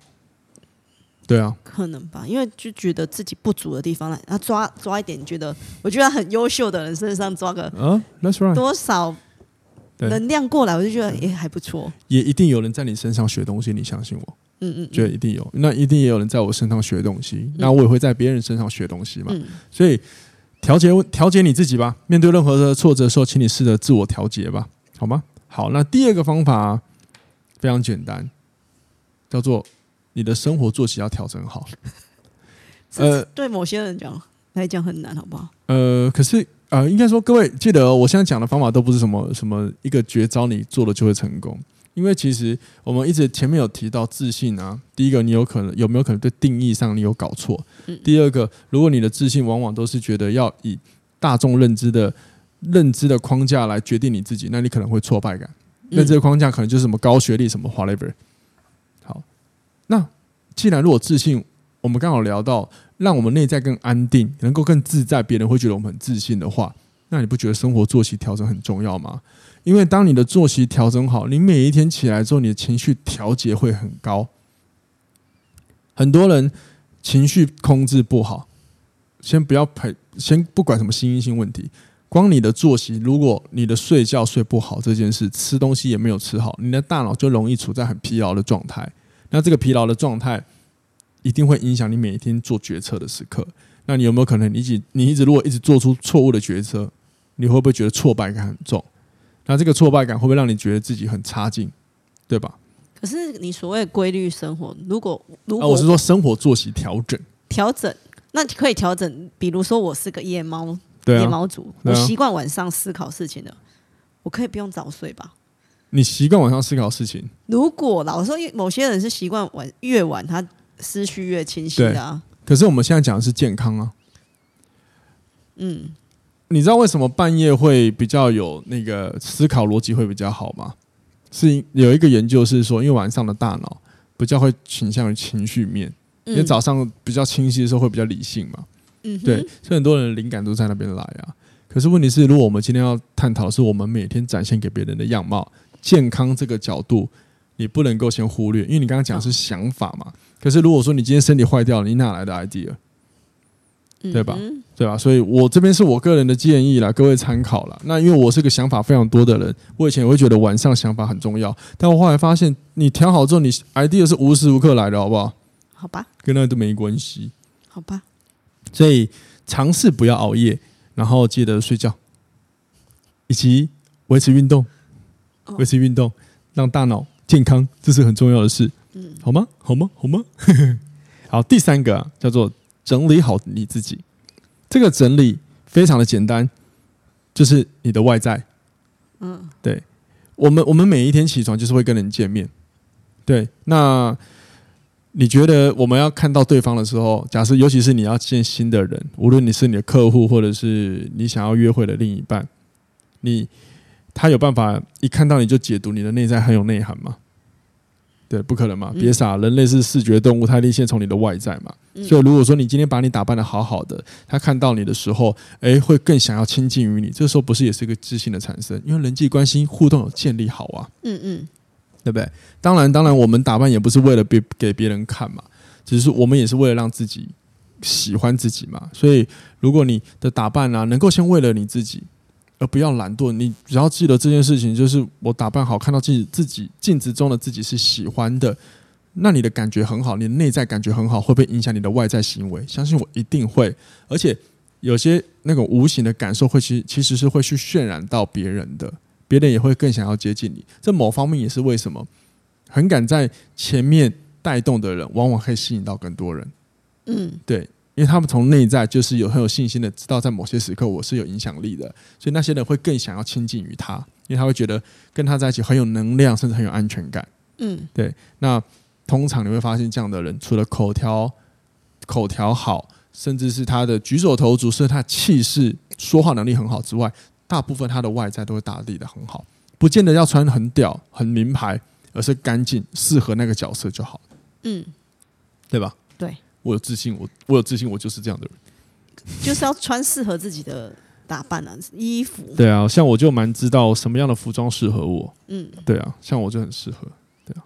[1.27, 9.15] 对啊，可能吧，因为就觉得自己不足的地方来，他抓抓一点，觉得我觉得很优秀的人身上抓个嗯，That's right，多少
[10.07, 11.91] 能量过来，我就觉得也还不错。
[12.07, 14.37] 也一定有人在你身上学东西，你相信我。
[14.61, 19.33] 嗯嗯，觉得一定有，那一定也有人在我身上学东西，那我也会在别人身上学东西嘛。
[19.71, 19.99] 所以。
[20.61, 21.95] 调节调节你自己吧。
[22.07, 25.23] 面对任何的挫折的时候，请你试着自我调节吧，好吗？
[25.47, 26.81] 好，那第二个方法
[27.59, 28.29] 非常简单，
[29.29, 29.65] 叫做
[30.11, 31.65] 你的生活作息要调整好。
[32.97, 34.21] 呃，对某些人讲
[34.53, 35.49] 来讲很难，好不好？
[35.67, 41.57] 呃，可是呃，应该说各位记得，我现在讲的方法都不是什么什么一个绝招，你做了就会成功。
[41.95, 47.59] 因为其实我们一直前面有提到自信啊，第一个你有可能有没有可能对定义上你有搞错？
[48.03, 50.77] 第二个，如果你的自信往往都是觉得要以
[51.19, 52.13] 大众认知的
[52.61, 55.49] 认知的框架来决定你自己，那你可能会挫败感。
[55.89, 58.13] 那这个框架可能就是什么高学历什么 whatever。
[59.03, 59.21] 好，
[59.87, 60.07] 那
[60.55, 61.43] 既然如果自信，
[61.81, 66.75] 我们刚好聊到让我们内在更安定，能够更自在，别人会觉得我们很自信的话，
[67.07, 69.21] 那你不觉得生活作息调整很重要吗？
[69.63, 74.27] 因为当你的作息调整好，你每一天起来之后，你的情绪调节会很高。
[75.93, 76.51] 很多人
[77.01, 78.47] 情绪控制不好，
[79.21, 81.69] 先不要陪，先不管什么心因性问题，
[82.09, 88.89] 光你的作息，如果你的睡觉睡不好这件事，吃东西也没有吃好，你的大脑就容易处在很疲劳的状态。
[89.29, 90.43] 那这个疲劳的状态
[91.29, 93.47] 一定会影响你每一天做决策的时刻。
[93.85, 96.91] 那你有没有可能，你一直你一直如果一直做出错误的决策，
[97.35, 98.83] 你会不会觉得挫败感很重？
[99.45, 101.71] 那这个挫败感会不会让你觉得自己很差劲，
[102.27, 102.57] 对吧？
[102.99, 107.93] 可是你所谓规律生活，如果如果、啊、我是说生活作息调整，调整
[108.31, 109.29] 那可以调整。
[109.37, 113.55] 比如说我是个夜猫，夜猫族，我习惯晚上思考事情的，
[114.23, 115.35] 我可以不用早睡吧？
[115.91, 117.29] 你习惯晚上思考事情？
[117.47, 120.45] 如果老说，某些人是习惯晚越晚，他
[120.79, 122.21] 思绪越清晰的啊。
[122.45, 123.91] 可是我们现在讲的是健康啊，
[125.55, 125.91] 嗯。
[126.51, 130.73] 你知道为什么半夜会比较有那个思考逻辑会比较好吗？
[131.29, 133.79] 是有一个研究是说，因为晚上的大脑
[134.17, 135.93] 比较会倾向于情绪面，
[136.25, 138.65] 因为早上比较清晰的时候会比较理性嘛。
[139.03, 141.35] 嗯，对，所以很多人的灵感都在那边来啊。
[141.67, 145.51] 可是问题是，如果我们今天要探讨的是我们每天展现给别人的样貌，
[145.83, 147.07] 健康这个角度，
[147.57, 150.11] 你不能够先忽略，因为你刚刚讲的是想法嘛。
[150.39, 152.69] 可是如果说你今天身体坏掉了，你哪来的 idea？
[154.01, 154.37] 对吧？
[154.77, 154.97] 对吧？
[154.97, 157.77] 所以我这边是我个人的建议啦，各位参考啦。
[157.83, 165.33] 那因为我是个想法非常多的人，我以前也会觉得晚上想法很重要，但我后来发现，你调好之后，你 idea 是无时无刻来的，好不好？
[165.73, 167.31] 好吧，跟那都没关系。
[167.67, 168.01] 好吧，
[168.71, 169.09] 所以
[169.45, 170.57] 尝试不要熬夜，
[170.95, 171.93] 然后记得睡觉，
[173.27, 173.67] 以及
[174.07, 174.65] 维持运动，
[175.57, 176.09] 维持运动，
[176.53, 178.69] 让大脑健康，这是很重要的事。
[178.93, 179.47] 嗯，好吗？
[179.59, 179.89] 好吗？
[179.93, 180.19] 好吗？
[181.29, 182.51] 好，第三个啊，叫做。
[182.85, 183.99] 整理好你自己，
[184.67, 185.37] 这个整理
[185.67, 186.49] 非常的简单，
[187.35, 188.43] 就是你的外在。
[189.19, 189.83] 嗯，对，
[190.35, 192.49] 我们我们每一天起床就是会跟人见面，
[193.25, 193.47] 对。
[193.65, 194.17] 那
[195.11, 202.47] 你觉得我们要看到对方的时候，假设尤其是你要见新的人，无论你是你的客户或者是你想要约会的另一半，
[203.19, 203.47] 你
[204.21, 207.15] 他有办法一看到你就解读你的内在很有内涵吗？
[208.27, 208.93] 对，不可能嘛！
[208.99, 211.73] 别傻，人类是视觉动物，他一定先从你的外在嘛。
[212.03, 217.09] 所以，如果说你今天把你打扮的好好的，他看到你的时候，诶，会更想要亲近于你。
[217.09, 218.79] 这时候不是也是一个自信的产生？
[218.85, 220.89] 因为人际关系互动有建立好啊。
[221.03, 221.47] 嗯嗯，
[222.03, 222.29] 对不对？
[222.59, 225.41] 当然，当然，我们打扮也不是为了别给别人看嘛，
[225.85, 227.29] 只是我们也是为了让自己
[227.81, 228.89] 喜欢自己嘛。
[228.91, 229.25] 所以，
[229.61, 232.03] 如果你的打扮啊，能够先为了你自己。
[232.59, 238.55] 而不要懒惰，你只要记得这件事情，就是我打扮好，看到自己自己镜子中的自己是喜欢的，
[239.13, 242.63] 那你的感觉很好，你的内在感觉很好，会不会影响你的外在行为？
[242.67, 243.73] 相信我，一定会。
[244.07, 244.37] 而且
[244.81, 248.93] 有些那种无形的感受，会其实其实是会去渲染到别人的，
[249.27, 250.63] 别人也会更想要接近你。
[250.81, 252.05] 这某方面也是为什么
[252.69, 256.45] 很敢在前面带动的人，往往可以吸引到更多人。
[257.05, 257.67] 嗯，对。
[257.99, 261.83] 因为他们从内在就是有很有信心的，知道在某些时刻我是有影响力的，
[262.17, 264.81] 所以那些人会更想要亲近于他，因为他会觉得
[265.13, 267.27] 跟他在一起很有能量，甚至很有安全感。
[267.57, 268.15] 嗯，对。
[268.37, 268.63] 那
[269.05, 271.29] 通常你会发现，这样的人除了口条
[272.05, 277.11] 口条好，甚至是他的举手投足，是他气势、说话能力很好之外，
[277.47, 279.43] 大部分他的外在都会打理的很好，
[279.77, 281.77] 不见得要穿很屌、很名牌，
[282.13, 284.21] 而是干净、适合那个角色就好。
[284.63, 284.85] 嗯，
[285.67, 285.93] 对吧？
[286.63, 288.59] 对，我有自信，我我有自信，我就是这样的人。
[289.43, 290.91] 就是要穿适合自己的
[291.27, 292.41] 打扮啊，衣服。
[292.55, 295.31] 对啊，像我就蛮知道什么样的服装适合我。
[295.47, 297.07] 嗯，对啊，像我就很适合。
[297.45, 297.61] 对啊，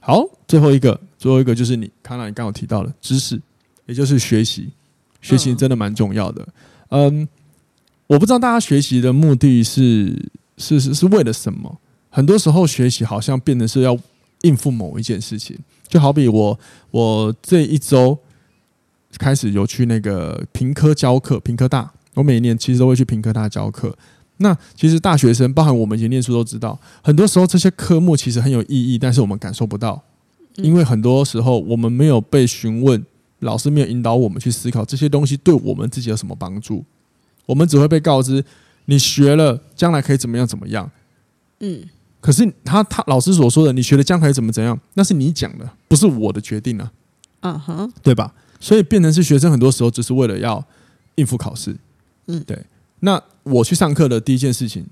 [0.00, 3.40] 好，最后一个，最后一个就是你，康娜，你刚刚提到的知识，
[3.84, 4.70] 也就是学习，
[5.20, 6.48] 学习真的蛮重要的。
[6.88, 7.28] 嗯，嗯，
[8.08, 11.78] 我不知道大家学习的目的是是是是为了什么？
[12.10, 13.96] 很多时候学习好像变得是要
[14.40, 16.58] 应付某一件事情，就好比我
[16.90, 18.18] 我这一周。
[19.18, 23.96] 开始有去那个屏科教课，屏科大，我每一年其实都会去屏科大教课。
[24.38, 30.02] 那其实大学生，包含我们以前念书都知道，很多时候这些科目其实很有意义，但是我们感受不到，
[30.56, 33.02] 因为很多时候我们没有被询问，
[33.38, 36.84] 老师没有引导我们去思考这些东西对我们自己有什么帮助，
[37.46, 38.44] 我们只会被告知
[38.84, 40.90] 你学了将来可以怎么样怎么样。
[41.60, 41.84] 嗯，
[42.20, 46.92] 可是他他老师所说的你学了将来怎么怎样，那是你讲的，不是我的决定啊。
[47.40, 48.34] 嗯哼，对吧？
[48.60, 50.64] 所以变成是学生，很多时候只是为了要
[51.16, 51.76] 应付考试。
[52.26, 52.58] 嗯，对。
[53.00, 54.84] 那我去上课的第一件事情，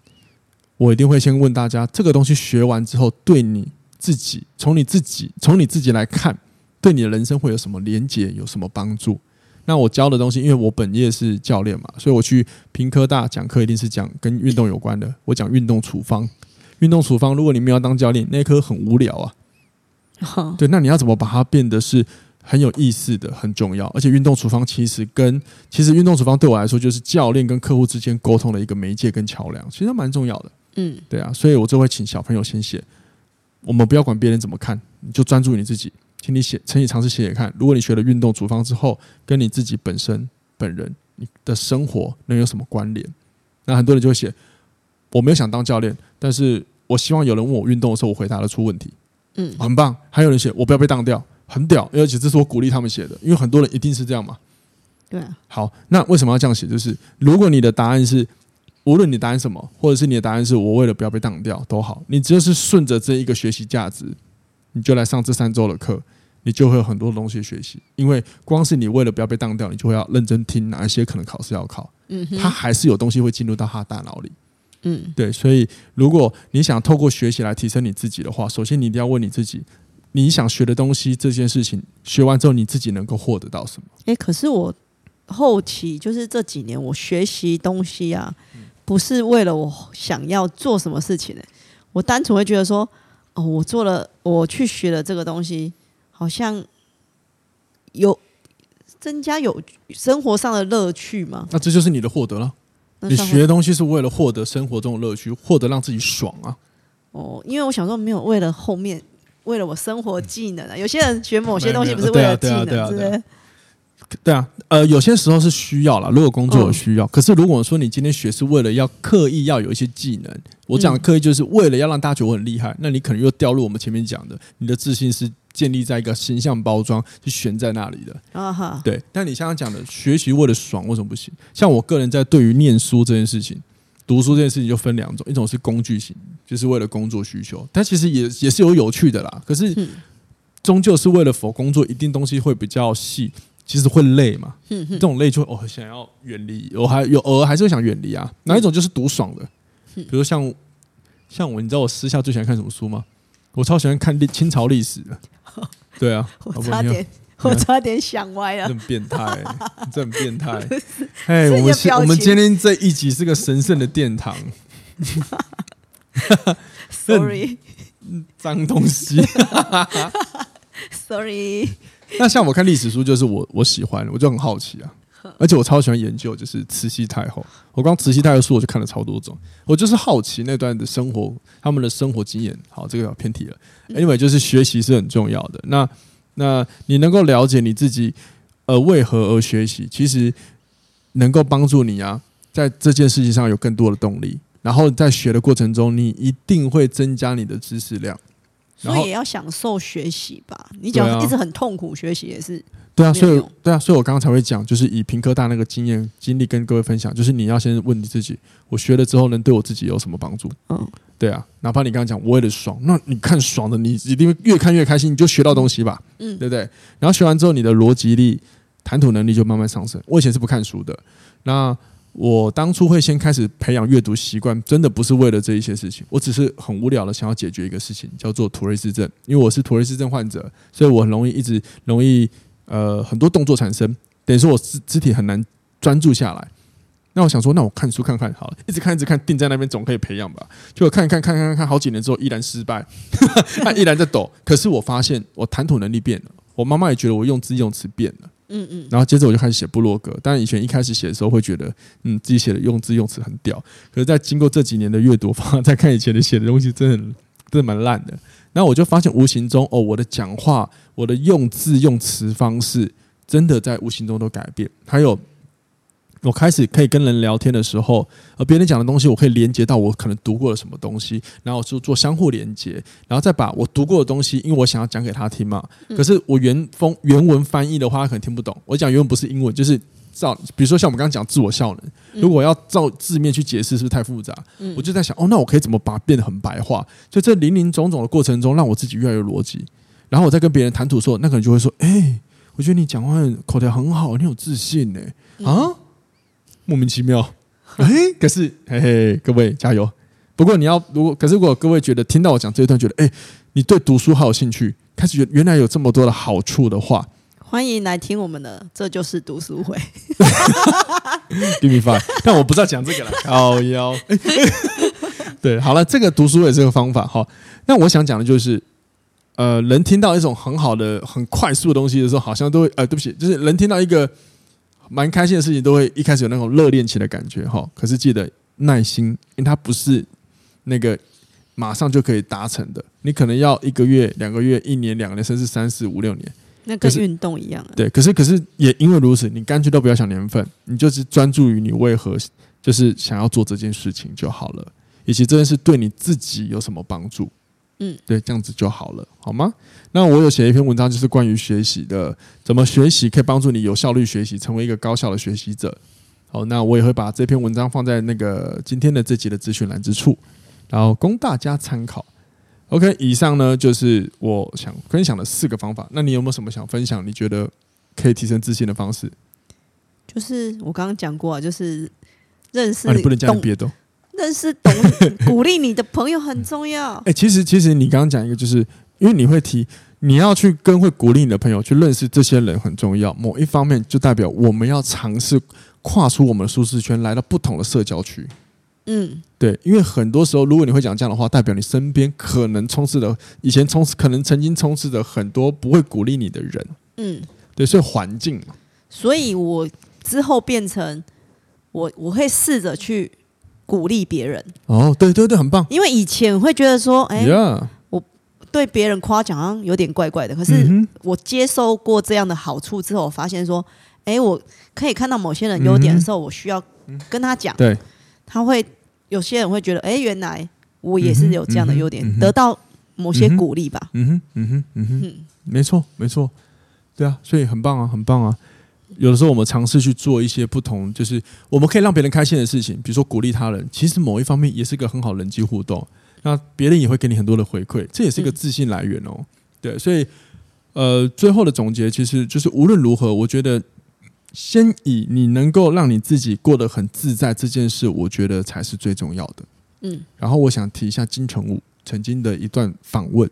[0.77, 3.67] 我一定会先问大家：这个东西学完之后，对你
[3.99, 6.39] 自己，从你自己，从你自己来看，
[6.81, 9.19] 对你的人生会有什么连结，有什么帮助？
[9.65, 15.13] 那我教的东西，因为我本业是教练嘛，所以我去屏科大讲课，一定是讲跟运动有关的。
[15.25, 16.29] 我讲运动处方，
[16.81, 17.35] 运动处方。
[17.35, 19.35] 如果你没有当教练，那一科很无聊啊。
[20.37, 22.05] 哦、对，那你要怎么把它变得是？
[22.47, 30.53] 很有意思的，很重要，而且运动处方其实跟其实运动处方对我来说就是教练跟客户之间沟通的一个媒介跟桥梁，其实蛮重要的。
[30.77, 32.83] 嗯，对啊，所以我就会请小朋友先写，
[33.63, 37.53] 我们不要管别人怎么看，你就专注你自己，请你写，请你尝试写写看。
[37.59, 40.29] 如果你学了运动处方之后，跟你自己本身
[40.59, 43.07] 本人你的生活能有什么关联？
[43.65, 44.35] 那很多人就会写，
[45.13, 48.93] 我没有想当教练，但是我希望有人问我运动的时候，我回答得出问题。
[49.37, 49.97] 嗯，很棒。
[50.11, 51.25] 还有人写，我不要被当掉。
[51.47, 54.37] 很屌，而且这是我鼓励他们写的，因为很多人一定是这样嘛。
[55.09, 55.39] 对啊。
[55.47, 56.67] 好，那为什么要这样写？
[56.67, 58.27] 就是如果你的答案是，
[58.85, 64.07] 无论你答案什么，或者是你的答案是我为了不要被当掉都好，你只要是顺着这一个学习价值，
[64.73, 66.03] 你就来上这三周的课，
[66.43, 67.79] 你就会有很多东西学习。
[67.97, 71.91] 因为光是你为了不要被当掉，你就会要认真听哪一些可能考试要考。
[72.09, 72.27] 嗯。
[72.39, 74.33] 他还是有东西会进入到他的大脑里。
[74.83, 75.13] 嗯。
[75.15, 79.63] 对，所以如果你想透过学习来提升你自己的话，首先你一定要问你自己。
[80.17, 83.89] 你想学的东西，这件事情学完之后，你自己能够获得到什么？
[84.03, 84.73] 哎、欸，可是我
[85.27, 88.33] 后期就是这几年，我学习东西啊，
[88.85, 91.37] 不是为了我想要做什么事情？
[91.93, 92.89] 我单纯会觉得说，
[93.33, 95.73] 哦，我做了，我去学了这个东西，
[96.13, 96.65] 好像
[97.91, 98.17] 有
[99.01, 101.49] 增加有生活上的乐趣嘛？
[101.51, 102.55] 那这就是你的获得了。
[103.01, 106.57] 你学东西是为了获得生活中的乐趣，获得让自己爽啊。
[107.11, 109.03] 哦，因为我想说，没有为了后面。
[109.45, 113.23] 为了我生活技能啊，有些人学某些东西不是为了技能，对啊，对啊，对啊，对啊，
[114.23, 117.07] 对啊，呃，有些时候是需要啦，如果工作有需要。
[117.09, 120.35] 可是如果说你今天学是为了要刻意要有一些技能，
[120.67, 128.81] 我讲的刻意就是为了要让大家觉得我很厉害，那你可能又掉入我们前面讲的，你的自信是建立在一个形象包装是悬在那里的啊哈。
[128.85, 131.33] 对，但你像刚讲的学习为了爽，为什么不行？
[131.53, 133.63] 像我个人在对于念书这件事情。
[134.07, 136.15] 读书这件事情就分两种，一种是工具型，
[136.47, 139.43] 就是为了工作需求，但其实也也是有有趣的啦。
[139.47, 139.75] 可是
[140.63, 143.33] 终究是为了否工作，一定东西会比较细，
[143.65, 144.55] 其实会累嘛。
[144.69, 148.33] 这种累就会哦想要远离，我还有偶尔还是会想远离啊。
[148.45, 149.49] 哪一种就是读爽的，
[149.95, 150.53] 比如像
[151.29, 153.05] 像我，你知道我私下最喜欢看什么书吗？
[153.53, 155.19] 我超喜欢看历清朝历史的。
[155.99, 157.07] 对啊，我差点。
[157.43, 159.45] 我差点想歪了，这么变态，
[159.93, 160.67] 这很变态。
[161.27, 164.37] 哎，我们我们今天这一集是个神圣的殿堂。
[166.91, 167.59] Sorry，
[168.39, 169.21] 脏东西。
[170.91, 171.69] Sorry。
[172.19, 174.93] 那像我看历史书，就是我我喜欢，我就很好奇啊。
[175.39, 177.45] 而且我超喜欢研究，就是慈禧太后。
[177.73, 182.57] 我光慈禧太后书我就看了超多种，我就是好奇那段的生活，他们的生活经验。
[182.69, 183.57] 好，这个要偏题了。
[183.89, 185.61] Anyway，就是学习是很重要的。
[185.65, 185.89] 那
[186.35, 188.13] 那你能够了解你自己，
[188.67, 189.89] 呃，为何而学习？
[189.91, 190.33] 其实
[191.13, 192.21] 能够帮助你啊，
[192.53, 194.39] 在这件事情上有更多的动力。
[194.63, 198.19] 然后在学的过程中，你一定会增加你的知识量。
[198.93, 200.69] 所以也要享受学习吧。
[200.81, 202.65] 你讲一直很痛苦，学习也是。
[202.97, 210.49] 对啊，所以对啊，所以我刚刚才会讲，就是以屏科大那个经验经历跟各位分享，就是你要先问你自己，我学了之后能对我自己有什么帮助？
[210.69, 216.61] 嗯，对啊，哪怕你刚刚讲我为了爽，那你看爽的，你一定会越看越开心，你就学到东西吧，嗯，对不对？
[217.01, 218.41] 然后学完之后，你的逻辑力、
[218.85, 220.01] 谈吐能力就慢慢上升。
[220.07, 220.97] 我以前是不看书的，
[221.43, 221.77] 那
[222.15, 232.29] 我当初会先开始培养阅读习惯，真的不是为了这一些事情，我只是很无聊的想要解决一个事情，叫做图瑞氏症，因为我是图瑞氏症患者，所以我很容易一直容易。
[232.67, 233.95] 呃，很多动作产生，
[234.25, 235.45] 等于说我肢肢体很难
[235.83, 236.49] 专注下来。
[237.13, 240.49] 那我想说，那我看书看看好了，一直看一直看，定在那边总可以培养吧？
[240.73, 242.83] 就我看看看看看好几年之后，依然失败，
[243.63, 244.33] 他依然在抖。
[244.45, 248.31] 可是我发现我谈吐能力变了，我妈妈也觉得我用字用词变了。
[248.55, 248.89] 嗯嗯。
[248.91, 250.17] 然后接着我就开始写部落格。
[250.23, 251.71] 当然以前一开始写的时候会觉得，
[252.05, 253.63] 嗯，自己写的用字用词很屌。
[253.93, 257.15] 可是，在经过这几年的阅读，再看以前的写的东西，真的真
[257.53, 258.17] 的蛮烂的。
[258.53, 262.91] 那我就发现，无形中哦，我的讲话，我的用字用词方式，
[263.27, 264.71] 真的在无形中都改变。
[264.87, 265.19] 还有，
[266.25, 275.63] 我开始可以跟人聊天的时候，而别人讲的东西，我可以连接到我可能读过了什么东西，然后就做相互连接，然后再把我读过的东西，因为我想要讲给他听嘛。
[275.97, 278.57] 可是我原封原文翻译的话，他可能听不懂。
[278.65, 279.81] 我讲原文不是英文，就是。
[280.17, 284.33] 照，比如说像我们刚刚讲自我效能，如果要照字面去解释，是不是太复杂？
[284.61, 286.87] 嗯、我就在想，哦，那我可以怎么把它变得很白话？
[287.11, 289.67] 就这林林总总的过程中，让我自己越来越逻辑。
[290.09, 292.21] 然后我再跟别人谈吐的时候，那个人就会说：“哎、欸，
[292.55, 295.01] 我觉得你讲话口条很好，你有自信呢。”
[295.45, 295.75] 啊，
[296.65, 297.35] 莫名其妙。
[297.77, 299.91] 哎、欸，可是嘿嘿，各位加油！
[300.37, 303.13] 不过你要如果，可是如果各位觉得听到我讲这一段，觉得哎、欸，
[303.55, 307.07] 你对读书好有兴趣，开始觉得原来有这么多的好处的话。
[307.39, 309.77] 欢迎来听我们的，这就是读书会。
[311.61, 313.11] Give me five，但我不知道讲这个了。
[313.23, 313.95] 靠腰，
[315.41, 317.25] 对，好了，这个读书会这个方法，哈。
[317.67, 318.61] 那我想讲的就是，
[319.37, 324.09] 呃，人听到一种很好的、很快速的东西的时候，好像都会，呃，对不起，就是人听到一个
[324.89, 327.69] 蛮开心的事情，都会一开始有那种热恋期的感觉，哈。
[327.75, 330.05] 可是记得耐心，因为它不是
[330.65, 330.99] 那个
[331.55, 336.33] 马上就可以达成的，你可能要一个月、两个月、一年、两年，甚至三四五六年。
[336.65, 337.73] 那跟运动一样啊。
[337.77, 342.17] 对，可是可是也因为如此，你干脆都不要想年份，你就是专注于你为何
[342.63, 344.73] 就是想要做这件事情就好了，
[345.05, 347.31] 以及这件事对你自己有什么帮助。
[347.79, 349.53] 嗯，对，这样子就好了，好吗？
[349.93, 355.77] 那我有写一篇文章，就是关于学习的，怎么学习可以帮助你有效率学习，成为一个高效的学习者。
[356.29, 360.19] 好，那我也会把这篇文章放在那个今天的这集的资讯栏之处，
[360.69, 362.05] 然后供大家参考。
[362.71, 365.89] OK，以上呢就是我想分享的四个方法。
[365.93, 367.07] 那你有没有什么想分享？
[367.07, 367.49] 你觉得
[367.95, 369.11] 可以提升自信的方式？
[370.07, 371.91] 就是我刚刚讲过，啊就是
[372.53, 373.71] 认识、啊、你不能讲别的。
[374.17, 374.73] 认识懂
[375.27, 376.95] 鼓励你的朋友很重要。
[376.99, 378.59] 哎、欸，其实其实你刚刚讲一个，就是
[378.99, 379.67] 因为你会提，
[380.01, 383.13] 你要去跟会鼓励你的朋友去认识这些人很重要。
[383.15, 385.41] 某一方面就代表我们要尝试
[385.83, 388.27] 跨出我们的舒适圈，来到不同的社交区。
[388.87, 396.67] 嗯，对，因为很多时候，如果你会讲这样的话，代表你身边可能充斥的以前充斥，可能曾经充斥着很多不会鼓励你的人。
[396.99, 397.23] 嗯，
[397.55, 398.55] 对，所以环境嘛。
[398.91, 399.67] 所以我
[400.03, 401.03] 之后变成
[401.73, 403.11] 我，我会试着去
[403.67, 404.45] 鼓励别人。
[404.67, 405.67] 哦，对对对，很棒。
[405.71, 407.27] 因为以前会觉得说，哎.
[407.91, 408.03] 我
[408.51, 410.35] 对别人夸奖好像有点怪怪的。
[410.35, 413.65] 可是我接受过这样的好处之后，我发现说，
[414.05, 414.41] 哎，我
[414.75, 416.63] 可以看到某些人优点的时候，我需要
[417.09, 417.57] 跟他讲。
[417.57, 417.77] 对。
[418.27, 418.65] 他会
[419.11, 420.49] 有些人会觉得，哎，原来
[420.81, 422.59] 我也是有这样的优点，嗯嗯嗯、得到
[422.97, 423.79] 某些鼓励吧。
[423.93, 426.31] 嗯哼，嗯哼，嗯哼，嗯，没错，没错，
[426.97, 428.35] 对啊，所以很棒啊，很棒啊。
[428.99, 435.87] 有的时候我们尝试去做一些不同，就是我们可以让别人开心的事情，比如说鼓励他人，其实某一方面也是一个很好的人际互动。
[436.23, 439.15] 那别人也会给你很多的回馈，这也是一个自信来源哦。
[439.19, 439.27] 嗯、
[439.61, 440.07] 对，所以
[440.73, 443.63] 呃，最后的总结其实就是无论如何，我觉得。
[444.37, 449.45] 先以你能够让你自己过得很自在这件事，我觉得才是最重要的。
[449.83, 453.31] 嗯，然后我想提一下金城武曾经的一段访问，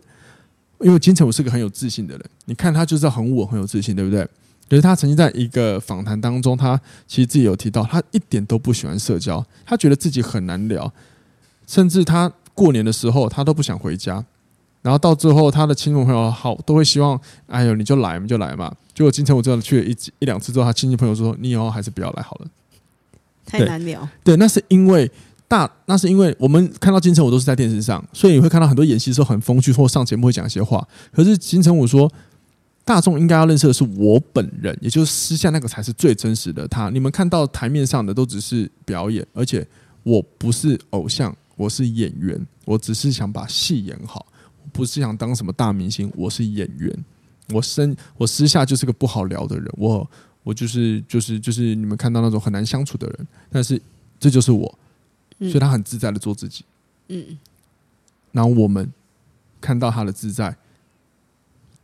[0.79, 4.25] 因为金城武是个很有自信的人，你看他就知道很我很有自信，对不对？
[4.73, 10.91] 可是他曾经在一个访谈当中，他其实自己有提到，他一点都不喜欢社交，他觉得自己很难聊，
[11.67, 14.25] 甚至他过年的时候他都不想回家。
[14.81, 18.73] 然后到最后，他的亲朋朋友好都会希望，哎呦，你就来，你就来嘛。
[18.95, 22.47] 结果金城武真的去了一一两次之后，他亲戚朋友说：“你以后还是不要来好了，
[23.45, 25.11] 太难聊。”对，那是因为
[25.47, 30.87] 大，那是因为我们看到金城武都是在电视上，所以你会看到很多演戏的时候很风趣，或上节目会讲一些话。
[31.11, 32.11] 可是金城武说，
[32.85, 36.89] 大众应该要认识的是我本人，也就是私下那个才是最真实的他。
[36.89, 39.65] 你们看到台面上的都只是表演，而且
[40.03, 44.25] 我不是偶像，我是演员，我只是想把戏演好。
[44.71, 47.05] 不是想当什么大明星，我是演员，
[47.49, 50.09] 我身我私下就是个不好聊的人，我
[50.41, 53.79] 我就是就是就是你们看到那种很难相处的人，但是
[54.19, 54.79] 这就是我，
[55.39, 56.65] 所以他很自在的做自己，
[57.09, 57.37] 嗯，
[58.31, 58.91] 然后我们
[59.61, 60.55] 看到他的自在，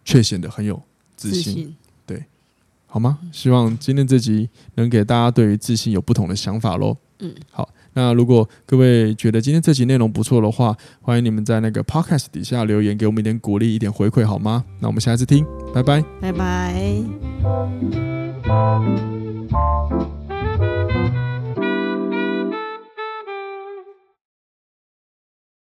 [0.03, 0.81] 却显得很有
[1.19, 2.23] 自信，自信对，
[2.87, 3.19] 好吗？
[3.31, 7.67] 希望今天这集能给大家对于自信有不同的想法喽，嗯，好。
[7.93, 14.63] 那如果各位觉得今天这集内容不错的话，欢迎你们在那个 podcast 底下留言，给我们一点鼓励，一点回馈，好吗？
[14.79, 17.03] 那我们下次听，拜拜，拜拜。